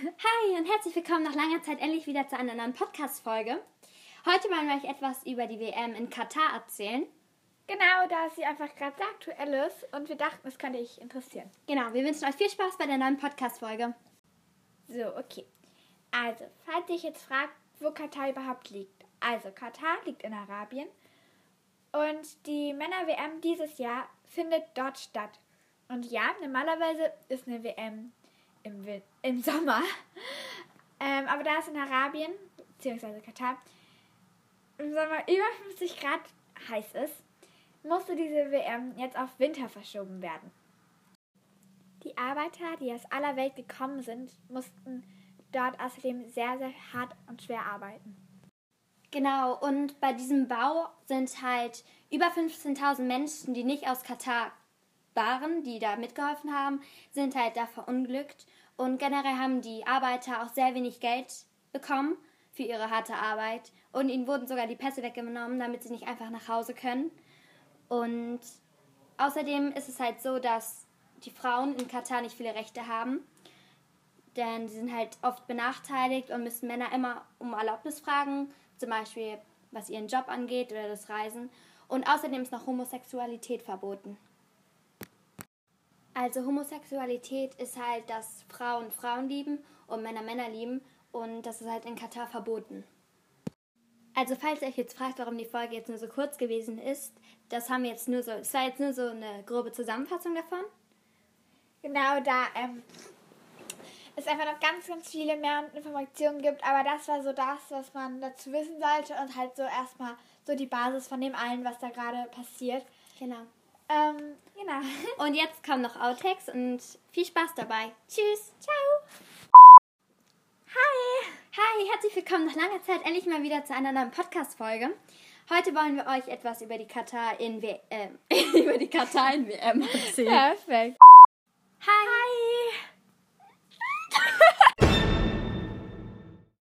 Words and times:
Hi 0.00 0.56
und 0.56 0.70
herzlich 0.70 0.94
willkommen 0.94 1.24
nach 1.24 1.34
langer 1.34 1.60
Zeit 1.60 1.80
endlich 1.80 2.06
wieder 2.06 2.28
zu 2.28 2.38
einer 2.38 2.54
neuen 2.54 2.72
Podcast-Folge. 2.72 3.60
Heute 4.24 4.48
wollen 4.48 4.68
wir 4.68 4.76
euch 4.76 4.84
etwas 4.84 5.26
über 5.26 5.48
die 5.48 5.58
WM 5.58 5.92
in 5.96 6.08
Katar 6.08 6.54
erzählen. 6.54 7.04
Genau, 7.66 8.06
da 8.08 8.30
sie 8.30 8.44
einfach 8.44 8.72
gerade 8.76 8.96
sehr 8.96 9.08
aktuell 9.08 9.66
ist 9.66 9.92
und 9.92 10.08
wir 10.08 10.14
dachten, 10.14 10.46
es 10.46 10.56
könnte 10.56 10.78
dich 10.78 11.00
interessieren. 11.00 11.50
Genau, 11.66 11.92
wir 11.92 12.04
wünschen 12.04 12.28
euch 12.28 12.36
viel 12.36 12.48
Spaß 12.48 12.78
bei 12.78 12.86
der 12.86 12.96
neuen 12.96 13.16
Podcast-Folge. 13.16 13.92
So, 14.86 15.16
okay. 15.16 15.44
Also, 16.12 16.44
falls 16.64 16.88
ihr 16.88 16.94
euch 16.94 17.02
jetzt 17.02 17.24
fragt, 17.24 17.56
wo 17.80 17.90
Katar 17.90 18.30
überhaupt 18.30 18.70
liegt. 18.70 19.04
Also, 19.18 19.50
Katar 19.50 19.96
liegt 20.04 20.22
in 20.22 20.32
Arabien 20.32 20.86
und 21.90 22.46
die 22.46 22.72
Männer-WM 22.72 23.40
dieses 23.40 23.78
Jahr 23.78 24.08
findet 24.26 24.62
dort 24.74 24.96
statt. 24.96 25.40
Und 25.88 26.08
ja, 26.08 26.22
normalerweise 26.40 27.12
ist 27.28 27.48
eine 27.48 27.64
WM 27.64 28.12
im, 28.68 29.02
im 29.22 29.42
Sommer. 29.42 29.82
ähm, 31.00 31.26
aber 31.26 31.42
da 31.42 31.58
es 31.58 31.68
in 31.68 31.76
Arabien, 31.76 32.32
beziehungsweise 32.76 33.20
Katar, 33.20 33.58
im 34.78 34.90
Sommer 34.90 35.22
über 35.28 35.66
50 35.66 35.98
Grad 35.98 36.20
heiß 36.68 36.94
ist, 37.04 37.22
musste 37.82 38.14
diese 38.14 38.50
WM 38.50 38.96
jetzt 38.96 39.18
auf 39.18 39.38
Winter 39.38 39.68
verschoben 39.68 40.22
werden. 40.22 40.50
Die 42.04 42.16
Arbeiter, 42.16 42.76
die 42.80 42.92
aus 42.92 43.04
aller 43.10 43.36
Welt 43.36 43.56
gekommen 43.56 44.02
sind, 44.02 44.32
mussten 44.48 45.02
dort 45.52 45.80
außerdem 45.80 46.28
sehr, 46.28 46.58
sehr 46.58 46.72
hart 46.92 47.14
und 47.28 47.42
schwer 47.42 47.66
arbeiten. 47.66 48.16
Genau, 49.10 49.58
und 49.58 49.98
bei 50.00 50.12
diesem 50.12 50.48
Bau 50.48 50.88
sind 51.06 51.42
halt 51.42 51.82
über 52.10 52.26
15.000 52.26 53.02
Menschen, 53.02 53.54
die 53.54 53.64
nicht 53.64 53.88
aus 53.88 54.02
Katar 54.02 54.52
waren, 55.18 55.64
die 55.64 55.78
da 55.78 55.96
mitgeholfen 55.96 56.54
haben, 56.54 56.80
sind 57.10 57.34
halt 57.34 57.56
da 57.56 57.66
verunglückt. 57.66 58.46
Und 58.76 58.98
generell 58.98 59.36
haben 59.36 59.60
die 59.60 59.86
Arbeiter 59.86 60.42
auch 60.42 60.48
sehr 60.48 60.74
wenig 60.74 61.00
Geld 61.00 61.44
bekommen 61.72 62.16
für 62.52 62.62
ihre 62.62 62.90
harte 62.90 63.14
Arbeit. 63.14 63.72
Und 63.92 64.08
ihnen 64.08 64.26
wurden 64.26 64.46
sogar 64.46 64.68
die 64.68 64.76
Pässe 64.76 65.02
weggenommen, 65.02 65.58
damit 65.58 65.82
sie 65.82 65.90
nicht 65.90 66.06
einfach 66.06 66.30
nach 66.30 66.48
Hause 66.48 66.72
können. 66.72 67.10
Und 67.88 68.40
außerdem 69.16 69.72
ist 69.72 69.88
es 69.88 69.98
halt 69.98 70.22
so, 70.22 70.38
dass 70.38 70.86
die 71.24 71.30
Frauen 71.30 71.74
in 71.74 71.88
Katar 71.88 72.22
nicht 72.22 72.36
viele 72.36 72.54
Rechte 72.54 72.86
haben. 72.86 73.20
Denn 74.36 74.68
sie 74.68 74.76
sind 74.76 74.94
halt 74.94 75.18
oft 75.22 75.48
benachteiligt 75.48 76.30
und 76.30 76.44
müssen 76.44 76.68
Männer 76.68 76.92
immer 76.94 77.26
um 77.38 77.54
Erlaubnis 77.54 77.98
fragen, 77.98 78.52
zum 78.76 78.90
Beispiel 78.90 79.38
was 79.72 79.90
ihren 79.90 80.06
Job 80.06 80.28
angeht 80.28 80.70
oder 80.70 80.88
das 80.88 81.08
Reisen. 81.08 81.50
Und 81.88 82.08
außerdem 82.08 82.42
ist 82.42 82.52
noch 82.52 82.66
Homosexualität 82.66 83.62
verboten. 83.62 84.16
Also 86.20 86.44
Homosexualität 86.44 87.54
ist 87.60 87.78
halt, 87.78 88.10
dass 88.10 88.44
Frauen 88.48 88.90
Frauen 88.90 89.28
lieben 89.28 89.64
und 89.86 90.02
Männer 90.02 90.22
Männer 90.22 90.48
lieben 90.48 90.80
und 91.12 91.42
das 91.42 91.60
ist 91.60 91.70
halt 91.70 91.84
in 91.84 91.94
Katar 91.94 92.26
verboten. 92.26 92.82
Also 94.16 94.34
falls 94.34 94.60
ihr 94.60 94.66
euch 94.66 94.76
jetzt 94.76 94.98
fragt, 94.98 95.20
warum 95.20 95.38
die 95.38 95.44
Folge 95.44 95.76
jetzt 95.76 95.88
nur 95.88 95.96
so 95.96 96.08
kurz 96.08 96.36
gewesen 96.36 96.76
ist, 96.80 97.14
das 97.50 97.70
haben 97.70 97.84
wir 97.84 97.90
jetzt 97.90 98.08
nur 98.08 98.24
so, 98.24 98.32
es 98.32 98.52
war 98.52 98.64
jetzt 98.64 98.80
nur 98.80 98.92
so 98.92 99.10
eine 99.10 99.44
grobe 99.46 99.70
Zusammenfassung 99.70 100.34
davon. 100.34 100.64
Genau, 101.82 102.18
da 102.24 102.46
ähm, 102.56 102.82
es 104.16 104.26
einfach 104.26 104.52
noch 104.52 104.58
ganz, 104.58 104.88
ganz 104.88 105.08
viele 105.08 105.36
mehr 105.36 105.70
Informationen 105.72 106.42
gibt, 106.42 106.64
aber 106.64 106.82
das 106.82 107.06
war 107.06 107.22
so 107.22 107.32
das, 107.32 107.60
was 107.68 107.94
man 107.94 108.20
dazu 108.20 108.50
wissen 108.50 108.80
sollte 108.80 109.14
und 109.22 109.36
halt 109.36 109.54
so 109.54 109.62
erstmal 109.62 110.16
so 110.44 110.56
die 110.56 110.66
Basis 110.66 111.06
von 111.06 111.20
dem 111.20 111.36
allen, 111.36 111.64
was 111.64 111.78
da 111.78 111.90
gerade 111.90 112.28
passiert. 112.32 112.84
Genau. 113.20 113.46
Ähm, 113.88 114.36
genau. 114.54 114.80
Und 115.26 115.34
jetzt 115.34 115.64
kommen 115.64 115.82
noch 115.82 115.96
Outtakes 115.96 116.48
und 116.48 116.80
viel 117.10 117.24
Spaß 117.24 117.54
dabei. 117.56 117.92
Tschüss. 118.06 118.52
Ciao. 118.60 118.74
Hi. 120.68 121.30
Hi, 121.56 121.88
herzlich 121.90 122.14
willkommen 122.14 122.46
nach 122.46 122.54
langer 122.54 122.82
Zeit 122.82 123.04
endlich 123.04 123.26
mal 123.26 123.42
wieder 123.42 123.64
zu 123.64 123.74
einer 123.74 123.92
neuen 123.92 124.10
Podcast-Folge. 124.10 124.90
Heute 125.50 125.74
wollen 125.74 125.96
wir 125.96 126.06
euch 126.06 126.28
etwas 126.28 126.60
über 126.60 126.76
die 126.76 126.86
Katar 126.86 127.40
in 127.40 127.62
w 127.62 127.76
äh, 127.88 128.08
über 128.60 128.76
die 128.76 128.88
Katar 128.88 129.34
in 129.34 129.48
WM 129.48 129.80
erzählen. 129.80 130.28
Perfekt. 130.28 130.98